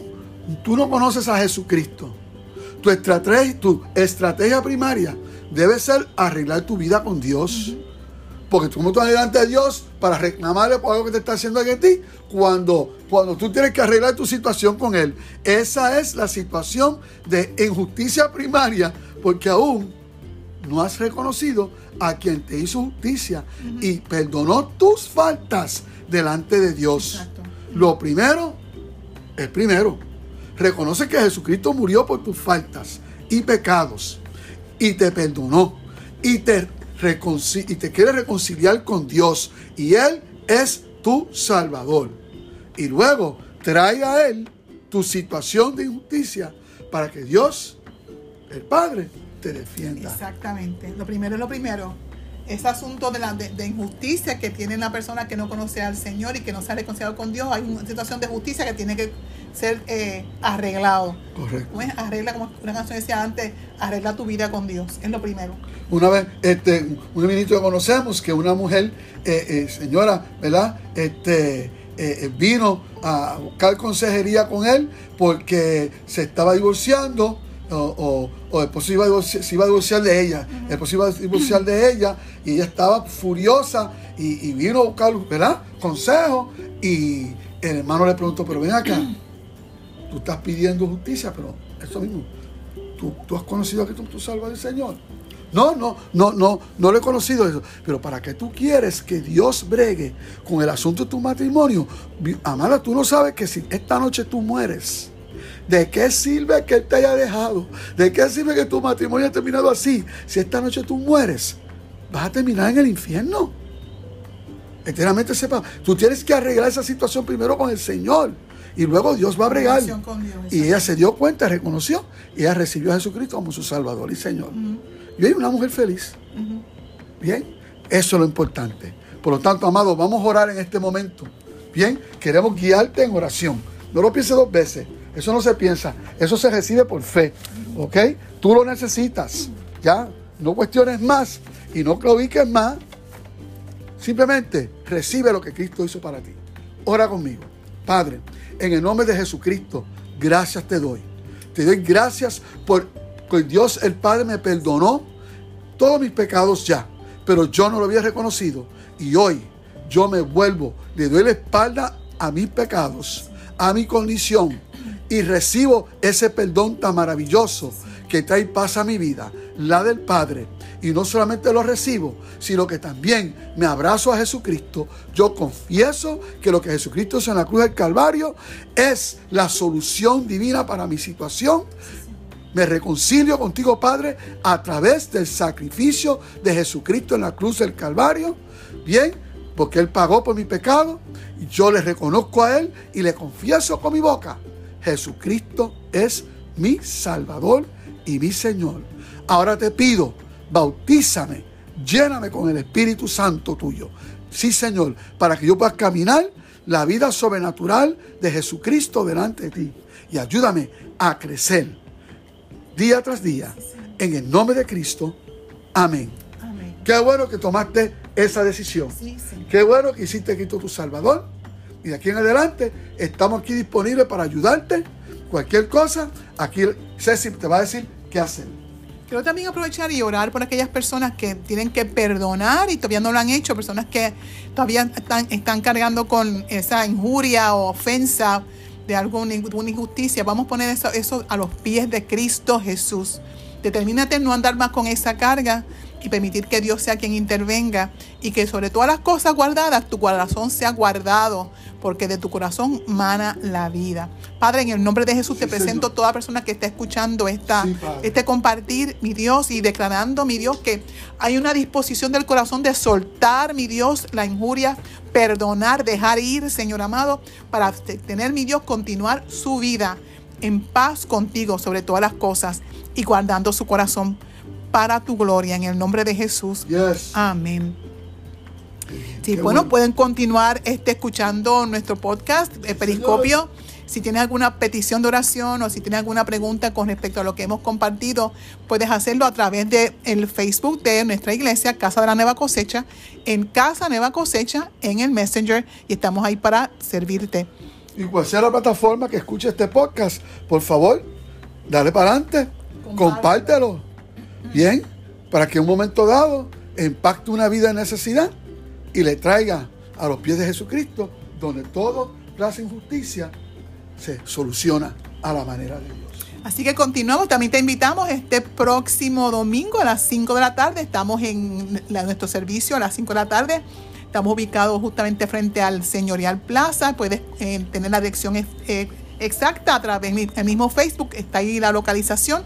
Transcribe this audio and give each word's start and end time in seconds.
tú 0.63 0.77
no 0.77 0.89
conoces 0.89 1.27
a 1.27 1.37
Jesucristo, 1.37 2.15
tu 2.81 2.89
estrategia, 2.89 3.59
tu 3.59 3.83
estrategia 3.95 4.61
primaria 4.61 5.17
debe 5.51 5.79
ser 5.79 6.07
arreglar 6.15 6.61
tu 6.61 6.77
vida 6.77 7.03
con 7.03 7.19
Dios. 7.19 7.73
Porque 8.49 8.69
tú 8.69 8.75
como 8.75 8.91
tú 8.91 8.99
delante 8.99 9.39
de 9.39 9.47
Dios 9.47 9.85
para 9.99 10.17
reclamarle 10.17 10.77
por 10.79 10.93
algo 10.93 11.05
que 11.05 11.11
te 11.11 11.17
está 11.17 11.33
haciendo 11.33 11.61
en 11.61 11.79
ti, 11.79 12.01
cuando, 12.31 12.97
cuando 13.09 13.35
tú 13.35 13.51
tienes 13.51 13.71
que 13.71 13.81
arreglar 13.81 14.15
tu 14.15 14.25
situación 14.25 14.77
con 14.77 14.95
Él. 14.95 15.15
Esa 15.43 15.99
es 15.99 16.15
la 16.15 16.27
situación 16.27 16.99
de 17.27 17.55
injusticia 17.57 18.31
primaria, 18.31 18.93
porque 19.23 19.49
aún 19.49 19.93
no 20.69 20.81
has 20.81 20.99
reconocido 20.99 21.71
a 21.99 22.17
quien 22.17 22.45
te 22.45 22.59
hizo 22.59 22.83
justicia 22.83 23.45
y 23.81 23.99
perdonó 23.99 24.67
tus 24.77 25.07
faltas 25.07 25.83
delante 26.09 26.59
de 26.59 26.73
Dios. 26.73 27.21
Lo 27.73 27.97
primero, 27.97 28.55
el 29.37 29.49
primero, 29.49 29.97
reconoce 30.57 31.07
que 31.07 31.17
Jesucristo 31.17 31.73
murió 31.73 32.05
por 32.05 32.23
tus 32.23 32.37
faltas 32.37 32.99
y 33.29 33.41
pecados 33.41 34.19
y 34.79 34.93
te 34.93 35.11
perdonó 35.11 35.77
y 36.21 36.39
te, 36.39 36.67
y 37.01 37.75
te 37.75 37.91
quiere 37.91 38.11
reconciliar 38.11 38.83
con 38.83 39.07
Dios 39.07 39.51
y 39.75 39.95
Él 39.95 40.21
es 40.47 40.83
tu 41.03 41.27
Salvador. 41.31 42.09
Y 42.77 42.87
luego 42.87 43.37
trae 43.63 44.03
a 44.03 44.27
Él 44.27 44.49
tu 44.89 45.03
situación 45.03 45.75
de 45.75 45.83
injusticia 45.83 46.53
para 46.91 47.11
que 47.11 47.23
Dios, 47.23 47.77
el 48.49 48.61
Padre, 48.61 49.09
te 49.41 49.53
defienda. 49.53 50.11
Exactamente. 50.11 50.93
Lo 50.97 51.05
primero 51.05 51.35
es 51.35 51.39
lo 51.39 51.47
primero. 51.47 51.93
Ese 52.47 52.67
asunto 52.67 53.11
de, 53.11 53.19
la, 53.19 53.33
de, 53.33 53.65
injusticia 53.65 54.39
que 54.39 54.51
tiene 54.51 54.77
la 54.77 54.91
persona 54.91 55.27
que 55.27 55.35
no 55.35 55.49
conoce 55.49 55.81
al 55.81 55.97
Señor 55.97 56.35
y 56.35 56.41
que 56.41 56.53
no 56.53 56.61
se 56.61 56.71
ha 56.71 56.75
reconciliado 56.75 57.15
con 57.15 57.33
Dios, 57.33 57.49
hay 57.51 57.63
una 57.63 57.85
situación 57.85 58.19
de 58.19 58.27
justicia 58.27 58.65
que 58.65 58.73
tiene 58.73 58.95
que 58.95 59.11
ser 59.55 59.81
eh, 59.87 60.25
arreglado. 60.41 61.15
Correcto. 61.35 61.79
Arregla, 61.97 62.33
como 62.33 62.51
una 62.61 62.73
canción 62.73 62.99
decía 62.99 63.21
antes, 63.21 63.53
arregla 63.79 64.15
tu 64.15 64.25
vida 64.25 64.51
con 64.51 64.67
Dios. 64.67 64.99
Es 65.01 65.09
lo 65.09 65.21
primero. 65.21 65.55
Una 65.89 66.09
vez, 66.09 66.27
este, 66.41 66.97
un 67.13 67.27
ministro 67.27 67.57
que 67.57 67.63
conocemos, 67.63 68.21
que 68.21 68.33
una 68.33 68.53
mujer, 68.53 68.91
eh, 69.23 69.45
eh, 69.49 69.69
señora, 69.69 70.25
¿verdad? 70.41 70.79
Este, 70.95 71.71
vino 72.37 72.83
a 73.01 73.37
buscar 73.41 73.77
consejería 73.77 74.49
con 74.49 74.67
él 74.67 74.89
porque 75.17 75.91
se 76.05 76.23
estaba 76.23 76.53
divorciando 76.53 77.39
o, 77.71 78.29
o, 78.51 78.59
el 78.59 78.65
esposo 78.65 78.93
iba 78.93 79.05
a 79.05 79.21
se 79.21 79.55
iba 79.55 79.63
a 79.63 79.67
divorciar 79.67 80.01
de 80.01 80.21
ella, 80.21 80.47
el 80.67 80.73
esposo 80.73 80.97
iba 80.97 81.07
a 81.07 81.11
divorciar 81.11 81.63
de 81.63 81.91
ella 81.91 82.15
y 82.43 82.55
ella 82.55 82.65
estaba 82.65 83.05
furiosa 83.05 83.91
y, 84.17 84.49
y 84.49 84.53
vino 84.53 84.81
a 84.81 84.85
buscar, 84.85 85.13
¿verdad? 85.29 85.63
Consejo 85.79 86.51
y 86.81 87.33
el 87.61 87.77
hermano 87.77 88.05
le 88.05 88.13
preguntó, 88.13 88.45
pero 88.45 88.59
ven 88.59 88.71
acá, 88.71 88.99
tú 90.09 90.17
estás 90.17 90.37
pidiendo 90.37 90.87
justicia, 90.87 91.33
pero 91.33 91.55
eso 91.81 91.99
mismo, 91.99 92.23
tú, 92.97 93.35
has 93.35 93.43
conocido 93.43 93.83
a 93.83 93.87
que 93.87 93.93
tú, 93.93 94.19
salvas 94.19 94.51
al 94.51 94.57
Señor. 94.57 94.95
No, 95.51 95.75
no, 95.75 95.95
no, 96.11 96.33
no, 96.33 96.59
no 96.77 96.91
lo 96.91 96.97
he 96.97 97.01
conocido 97.01 97.47
eso. 97.47 97.61
Pero 97.85 98.01
para 98.01 98.21
que 98.21 98.33
tú 98.33 98.51
quieres 98.51 99.01
que 99.01 99.21
Dios 99.21 99.67
bregue 99.69 100.13
con 100.43 100.61
el 100.61 100.69
asunto 100.69 101.05
de 101.05 101.09
tu 101.09 101.19
matrimonio, 101.19 101.87
Amala, 102.43 102.81
tú 102.81 102.93
no 102.93 103.05
sabes 103.05 103.33
que 103.33 103.47
si 103.47 103.65
esta 103.69 103.97
noche 103.97 104.25
tú 104.25 104.41
mueres, 104.41 105.11
¿de 105.67 105.89
qué 105.89 106.11
sirve 106.11 106.65
que 106.65 106.75
Él 106.75 106.87
te 106.87 106.97
haya 106.97 107.15
dejado? 107.15 107.67
¿De 107.95 108.11
qué 108.11 108.27
sirve 108.29 108.53
que 108.53 108.65
tu 108.65 108.81
matrimonio 108.81 109.25
haya 109.25 109.33
terminado 109.33 109.69
así? 109.69 110.03
Si 110.25 110.39
esta 110.39 110.59
noche 110.59 110.83
tú 110.83 110.97
mueres, 110.97 111.55
vas 112.11 112.25
a 112.25 112.31
terminar 112.31 112.71
en 112.71 112.79
el 112.79 112.87
infierno. 112.87 113.53
Enteramente 114.85 115.33
sepa, 115.33 115.63
tú 115.83 115.95
tienes 115.95 116.23
que 116.23 116.33
arreglar 116.33 116.69
esa 116.69 116.83
situación 116.83 117.25
primero 117.25 117.57
con 117.57 117.69
el 117.69 117.79
Señor. 117.79 118.31
Y 118.75 118.85
luego 118.85 119.15
Dios 119.15 119.39
va 119.39 119.45
a 119.45 119.49
bregar. 119.49 119.81
y 120.51 120.63
ella 120.63 120.79
se 120.79 120.95
dio 120.95 121.13
cuenta, 121.15 121.47
reconoció, 121.47 122.05
y 122.35 122.41
ella 122.41 122.53
recibió 122.53 122.91
a 122.91 122.95
Jesucristo 122.95 123.37
como 123.37 123.51
su 123.51 123.63
Salvador 123.63 124.11
y 124.11 124.15
Señor. 124.15 124.51
Y 125.17 125.25
una 125.25 125.49
mujer 125.49 125.69
feliz. 125.69 126.13
Bien, 127.21 127.43
eso 127.89 128.15
es 128.15 128.19
lo 128.19 128.25
importante. 128.25 128.93
Por 129.21 129.33
lo 129.33 129.39
tanto, 129.39 129.65
amados, 129.65 129.97
vamos 129.97 130.21
a 130.21 130.25
orar 130.25 130.49
en 130.49 130.59
este 130.59 130.79
momento. 130.79 131.25
Bien, 131.73 131.99
queremos 132.19 132.55
guiarte 132.55 133.03
en 133.03 133.15
oración. 133.15 133.61
No 133.93 134.01
lo 134.01 134.11
pienses 134.11 134.35
dos 134.35 134.51
veces. 134.51 134.87
Eso 135.15 135.31
no 135.31 135.41
se 135.41 135.53
piensa. 135.55 135.93
Eso 136.19 136.37
se 136.37 136.49
recibe 136.49 136.85
por 136.85 137.01
fe. 137.01 137.33
¿Ok? 137.77 137.97
Tú 138.39 138.53
lo 138.53 138.65
necesitas. 138.65 139.49
Ya, 139.81 140.09
no 140.39 140.53
cuestiones 140.53 141.01
más 141.01 141.39
y 141.73 141.83
no 141.83 141.97
claudiques 141.97 142.47
más. 142.47 142.77
Simplemente 143.99 144.69
recibe 144.85 145.31
lo 145.31 145.41
que 145.41 145.53
Cristo 145.53 145.83
hizo 145.85 145.99
para 145.99 146.19
ti. 146.19 146.31
Ora 146.83 147.07
conmigo. 147.07 147.43
Padre, 147.85 148.19
en 148.59 148.73
el 148.73 148.81
nombre 148.81 149.05
de 149.05 149.15
Jesucristo, 149.15 149.85
gracias 150.19 150.63
te 150.65 150.79
doy. 150.79 151.01
Te 151.53 151.65
doy 151.65 151.77
gracias 151.77 152.41
por 152.65 152.87
que 153.29 153.43
Dios 153.43 153.79
el 153.81 153.95
Padre 153.95 154.25
me 154.25 154.37
perdonó 154.37 155.03
todos 155.77 155.99
mis 155.99 156.11
pecados 156.11 156.65
ya, 156.65 156.87
pero 157.25 157.45
yo 157.45 157.69
no 157.69 157.79
lo 157.79 157.85
había 157.85 158.01
reconocido. 158.01 158.67
Y 158.99 159.15
hoy 159.15 159.41
yo 159.89 160.07
me 160.07 160.21
vuelvo, 160.21 160.73
le 160.95 161.09
doy 161.09 161.23
la 161.23 161.31
espalda 161.31 161.97
a 162.19 162.31
mis 162.31 162.47
pecados, 162.47 163.29
a 163.57 163.73
mi 163.73 163.85
condición, 163.85 164.59
y 165.09 165.21
recibo 165.21 165.87
ese 166.01 166.29
perdón 166.29 166.79
tan 166.79 166.95
maravilloso 166.95 167.73
que 168.07 168.23
trae 168.23 168.45
paz 168.45 168.77
a 168.77 168.83
mi 168.83 168.97
vida, 168.97 169.31
la 169.57 169.83
del 169.83 169.99
Padre. 169.99 170.47
Y 170.81 170.91
no 170.91 171.05
solamente 171.05 171.51
lo 171.51 171.63
recibo, 171.63 172.15
sino 172.39 172.67
que 172.67 172.79
también 172.79 173.53
me 173.57 173.65
abrazo 173.65 174.11
a 174.11 174.17
Jesucristo. 174.17 174.87
Yo 175.13 175.33
confieso 175.33 176.19
que 176.41 176.51
lo 176.51 176.61
que 176.61 176.69
Jesucristo 176.69 177.17
hizo 177.17 177.31
en 177.31 177.37
la 177.37 177.45
cruz 177.45 177.63
del 177.63 177.73
Calvario 177.73 178.35
es 178.75 179.19
la 179.31 179.49
solución 179.49 180.27
divina 180.27 180.65
para 180.65 180.87
mi 180.87 180.97
situación. 180.97 181.63
Me 182.53 182.65
reconcilio 182.65 183.37
contigo, 183.37 183.79
Padre, 183.79 184.17
a 184.43 184.63
través 184.63 185.11
del 185.11 185.27
sacrificio 185.27 186.19
de 186.43 186.53
Jesucristo 186.53 187.15
en 187.15 187.21
la 187.21 187.35
cruz 187.35 187.59
del 187.59 187.75
Calvario. 187.75 188.37
Bien, 188.85 189.13
porque 189.55 189.79
Él 189.79 189.89
pagó 189.89 190.23
por 190.23 190.35
mi 190.35 190.45
pecado. 190.45 190.99
Y 191.39 191.47
yo 191.47 191.69
le 191.71 191.81
reconozco 191.81 192.43
a 192.43 192.59
Él 192.59 192.73
y 192.93 193.01
le 193.01 193.13
confieso 193.13 193.79
con 193.81 193.91
mi 193.91 193.99
boca. 193.99 194.37
Jesucristo 194.81 195.73
es 195.91 196.25
mi 196.57 196.77
Salvador 196.79 197.65
y 198.05 198.19
mi 198.19 198.31
Señor. 198.31 198.83
Ahora 199.27 199.57
te 199.57 199.71
pido, 199.71 200.13
bautízame, 200.51 201.43
lléname 201.85 202.29
con 202.29 202.49
el 202.49 202.57
Espíritu 202.57 203.07
Santo 203.07 203.55
tuyo. 203.55 203.89
Sí, 204.29 204.51
Señor, 204.51 204.95
para 205.17 205.37
que 205.37 205.45
yo 205.45 205.57
pueda 205.57 205.71
caminar 205.71 206.29
la 206.65 206.85
vida 206.85 207.11
sobrenatural 207.11 207.97
de 208.21 208.31
Jesucristo 208.31 209.05
delante 209.05 209.43
de 209.43 209.49
ti. 209.51 209.73
Y 210.11 210.17
ayúdame 210.17 210.69
a 210.97 211.17
crecer 211.17 211.67
día 212.75 213.01
tras 213.01 213.23
día. 213.23 213.53
En 213.97 214.13
el 214.13 214.29
nombre 214.29 214.55
de 214.55 214.65
Cristo. 214.65 215.15
Amén. 215.73 216.11
Qué 216.83 216.99
bueno 216.99 217.27
que 217.29 217.37
tomaste 217.37 217.93
esa 218.15 218.43
decisión. 218.43 218.89
Qué 219.49 219.63
bueno 219.63 219.93
que 219.93 220.03
hiciste 220.03 220.35
Cristo 220.35 220.57
tu 220.57 220.69
Salvador. 220.69 221.25
Y 221.83 221.89
de 221.89 221.95
aquí 221.95 222.09
en 222.09 222.17
adelante 222.17 222.71
estamos 222.97 223.41
aquí 223.41 223.53
disponibles 223.53 224.05
para 224.05 224.23
ayudarte. 224.23 224.83
Cualquier 225.29 225.69
cosa, 225.69 226.09
aquí 226.37 226.63
Ceci 226.97 227.31
te 227.31 227.47
va 227.47 227.57
a 227.57 227.61
decir 227.61 227.87
qué 228.09 228.19
hacer. 228.19 228.64
Quiero 229.07 229.23
también 229.23 229.47
aprovechar 229.47 229.91
y 229.91 230.01
orar 230.01 230.31
por 230.31 230.41
aquellas 230.41 230.67
personas 230.67 231.13
que 231.15 231.35
tienen 231.35 231.69
que 231.69 231.85
perdonar 231.85 232.71
y 232.71 232.77
todavía 232.77 232.99
no 232.99 233.11
lo 233.11 233.19
han 233.19 233.29
hecho, 233.29 233.55
personas 233.55 233.85
que 233.85 234.13
todavía 234.55 234.89
están, 235.29 235.61
cargando 235.61 236.07
con 236.07 236.43
esa 236.49 236.87
injuria 236.87 237.53
o 237.53 237.69
ofensa 237.69 238.41
de 238.87 238.95
alguna 238.95 239.35
injusticia. 239.35 240.23
Vamos 240.23 240.45
a 240.45 240.49
poner 240.49 240.71
eso, 240.71 240.91
eso 240.91 241.23
a 241.29 241.37
los 241.37 241.49
pies 241.49 241.87
de 241.91 242.07
Cristo 242.07 242.59
Jesús. 242.59 243.21
Determínate 243.61 244.19
no 244.19 244.33
andar 244.33 244.55
más 244.55 244.69
con 244.69 244.87
esa 244.87 245.17
carga, 245.17 245.65
y 246.05 246.09
permitir 246.09 246.47
que 246.47 246.61
Dios 246.61 246.81
sea 246.81 246.97
quien 246.97 247.13
intervenga 247.13 247.91
y 248.21 248.31
que 248.31 248.47
sobre 248.47 248.69
todas 248.69 248.87
las 248.87 248.99
cosas 248.99 249.33
guardadas 249.33 249.89
tu 249.89 249.99
corazón 249.99 250.51
sea 250.51 250.71
guardado, 250.71 251.51
porque 251.85 252.07
de 252.07 252.17
tu 252.17 252.31
corazón 252.31 252.81
mana 252.87 253.37
la 253.43 253.69
vida. 253.69 254.09
Padre, 254.39 254.63
en 254.63 254.69
el 254.69 254.83
nombre 254.83 255.05
de 255.05 255.13
Jesús 255.13 255.37
te 255.37 255.45
presento 255.45 255.91
toda 255.91 256.11
persona 256.13 256.43
que 256.43 256.51
está 256.51 256.65
escuchando 256.65 257.27
esta, 257.27 257.63
este 258.01 258.25
compartir, 258.25 258.97
mi 259.01 259.13
Dios, 259.13 259.51
y 259.51 259.61
declarando, 259.61 260.25
mi 260.25 260.39
Dios, 260.39 260.57
que 260.57 260.81
hay 261.19 261.37
una 261.37 261.53
disposición 261.53 262.11
del 262.11 262.25
corazón 262.25 262.63
de 262.63 262.73
soltar, 262.73 263.53
mi 263.53 263.67
Dios, 263.67 264.07
la 264.13 264.25
injuria, 264.25 264.79
perdonar, 265.13 265.85
dejar 265.85 266.17
ir, 266.17 266.49
Señor 266.49 266.81
amado, 266.81 267.21
para 267.51 267.71
tener, 267.71 268.33
mi 268.33 268.45
Dios, 268.45 268.63
continuar 268.63 269.23
su 269.27 269.59
vida 269.59 269.99
en 270.41 270.61
paz 270.61 271.05
contigo 271.05 271.59
sobre 271.59 271.83
todas 271.83 272.01
las 272.01 272.13
cosas 272.13 272.63
y 272.95 273.03
guardando 273.03 273.53
su 273.53 273.67
corazón 273.67 274.17
para 274.71 275.01
tu 275.01 275.17
gloria 275.17 275.55
en 275.55 275.65
el 275.65 275.77
nombre 275.77 276.03
de 276.03 276.15
Jesús. 276.15 276.65
Amén. 277.13 277.75
Sí, 279.25 279.37
bueno, 279.37 279.67
pueden 279.67 279.91
continuar 279.91 280.61
este, 280.65 280.91
escuchando 280.91 281.65
nuestro 281.65 281.95
podcast, 281.95 282.53
eh, 282.63 282.75
Periscopio. 282.75 283.49
Si 283.87 283.99
tienes 283.99 284.21
alguna 284.21 284.59
petición 284.59 285.01
de 285.01 285.07
oración 285.07 285.63
o 285.63 285.69
si 285.71 285.81
tienes 285.81 285.97
alguna 285.97 286.25
pregunta 286.25 286.75
con 286.75 286.89
respecto 286.89 287.21
a 287.21 287.23
lo 287.23 287.33
que 287.33 287.41
hemos 287.41 287.61
compartido, 287.61 288.33
puedes 288.67 288.91
hacerlo 288.91 289.25
a 289.25 289.31
través 289.31 289.67
del 289.67 289.95
el 290.03 290.27
Facebook 290.27 290.83
de 290.83 291.03
nuestra 291.05 291.33
iglesia, 291.33 291.75
Casa 291.75 292.01
de 292.01 292.07
la 292.07 292.13
Nueva 292.13 292.35
Cosecha, 292.35 292.85
en 293.25 293.45
Casa 293.47 293.89
Nueva 293.89 294.11
Cosecha, 294.11 294.69
en 294.83 294.99
el 294.99 295.09
Messenger, 295.09 295.65
y 295.87 295.93
estamos 295.93 296.23
ahí 296.23 296.35
para 296.35 296.69
servirte. 296.77 297.47
Y 297.97 298.03
cual 298.03 298.27
sea 298.27 298.41
la 298.41 298.51
plataforma 298.51 299.09
que 299.09 299.17
escuche 299.17 299.49
este 299.49 299.67
podcast, 299.67 300.21
por 300.47 300.61
favor, 300.61 301.01
dale 301.67 301.91
para 301.91 302.11
adelante, 302.11 302.47
compártelo. 302.95 303.81
Bien, 304.53 304.83
para 305.31 305.47
que 305.47 305.57
en 305.57 305.63
un 305.63 305.69
momento 305.71 306.05
dado 306.05 306.47
impacte 306.77 307.31
una 307.31 307.47
vida 307.47 307.69
de 307.69 307.73
necesidad 307.73 308.29
y 308.95 309.03
le 309.03 309.17
traiga 309.17 309.69
a 309.97 310.07
los 310.07 310.19
pies 310.19 310.39
de 310.39 310.45
Jesucristo, 310.45 311.09
donde 311.39 311.63
toda 311.63 312.07
clase 312.37 312.63
injusticia 312.63 313.29
se 313.99 314.21
soluciona 314.23 314.95
a 315.21 315.33
la 315.33 315.43
manera 315.43 315.77
de 315.79 315.85
Dios. 315.85 316.25
Así 316.45 316.63
que 316.63 316.73
continuamos, 316.73 317.27
también 317.27 317.51
te 317.51 317.59
invitamos 317.59 318.09
este 318.09 318.39
próximo 318.39 319.31
domingo 319.31 319.81
a 319.81 319.85
las 319.85 320.01
5 320.07 320.33
de 320.35 320.41
la 320.41 320.55
tarde, 320.55 320.81
estamos 320.81 321.21
en 321.23 321.81
nuestro 321.89 322.27
servicio 322.27 322.77
a 322.77 322.79
las 322.79 322.95
5 322.95 323.13
de 323.13 323.15
la 323.15 323.25
tarde, 323.25 323.63
estamos 324.05 324.33
ubicados 324.33 324.79
justamente 324.79 325.27
frente 325.27 325.61
al 325.61 325.83
Señorial 325.83 326.39
Plaza, 326.39 326.95
puedes 326.95 327.21
eh, 327.39 327.65
tener 327.71 327.91
la 327.91 327.99
dirección 327.99 328.37
eh, 328.37 328.87
exacta 329.19 329.75
a 329.75 329.81
través 329.81 330.15
del 330.15 330.45
mismo 330.45 330.69
Facebook, 330.69 331.09
está 331.15 331.39
ahí 331.39 331.59
la 331.59 331.71
localización 331.73 332.43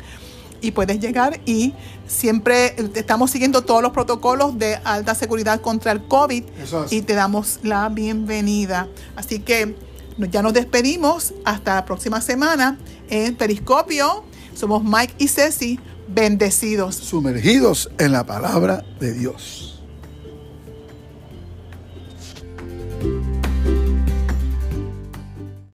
y 0.62 0.72
puedes 0.72 1.00
llegar 1.00 1.40
y 1.46 1.74
siempre 2.08 2.76
estamos 2.96 3.32
siguiendo 3.32 3.64
todos 3.64 3.82
los 3.82 3.92
protocolos 3.92 4.58
de 4.58 4.76
alta 4.84 5.16
seguridad 5.16 5.62
contra 5.62 5.92
el 5.92 6.04
COVID 6.04 6.44
y 6.90 7.02
te 7.02 7.14
damos 7.14 7.60
la 7.64 7.90
bienvenida. 7.90 8.88
Así 9.16 9.40
que 9.40 9.76
ya 10.18 10.42
nos 10.42 10.54
despedimos 10.54 11.34
hasta 11.46 11.76
la 11.76 11.86
próxima 11.86 12.22
semana 12.22 12.78
en 13.10 13.36
Periscopio. 13.36 14.24
Somos 14.54 14.84
Mike 14.84 15.14
y 15.18 15.28
Ceci, 15.28 15.80
bendecidos. 16.08 16.96
Sumergidos 16.96 17.90
en 17.98 18.12
la 18.12 18.26
palabra 18.26 18.84
de 19.00 19.14
Dios. 19.14 19.79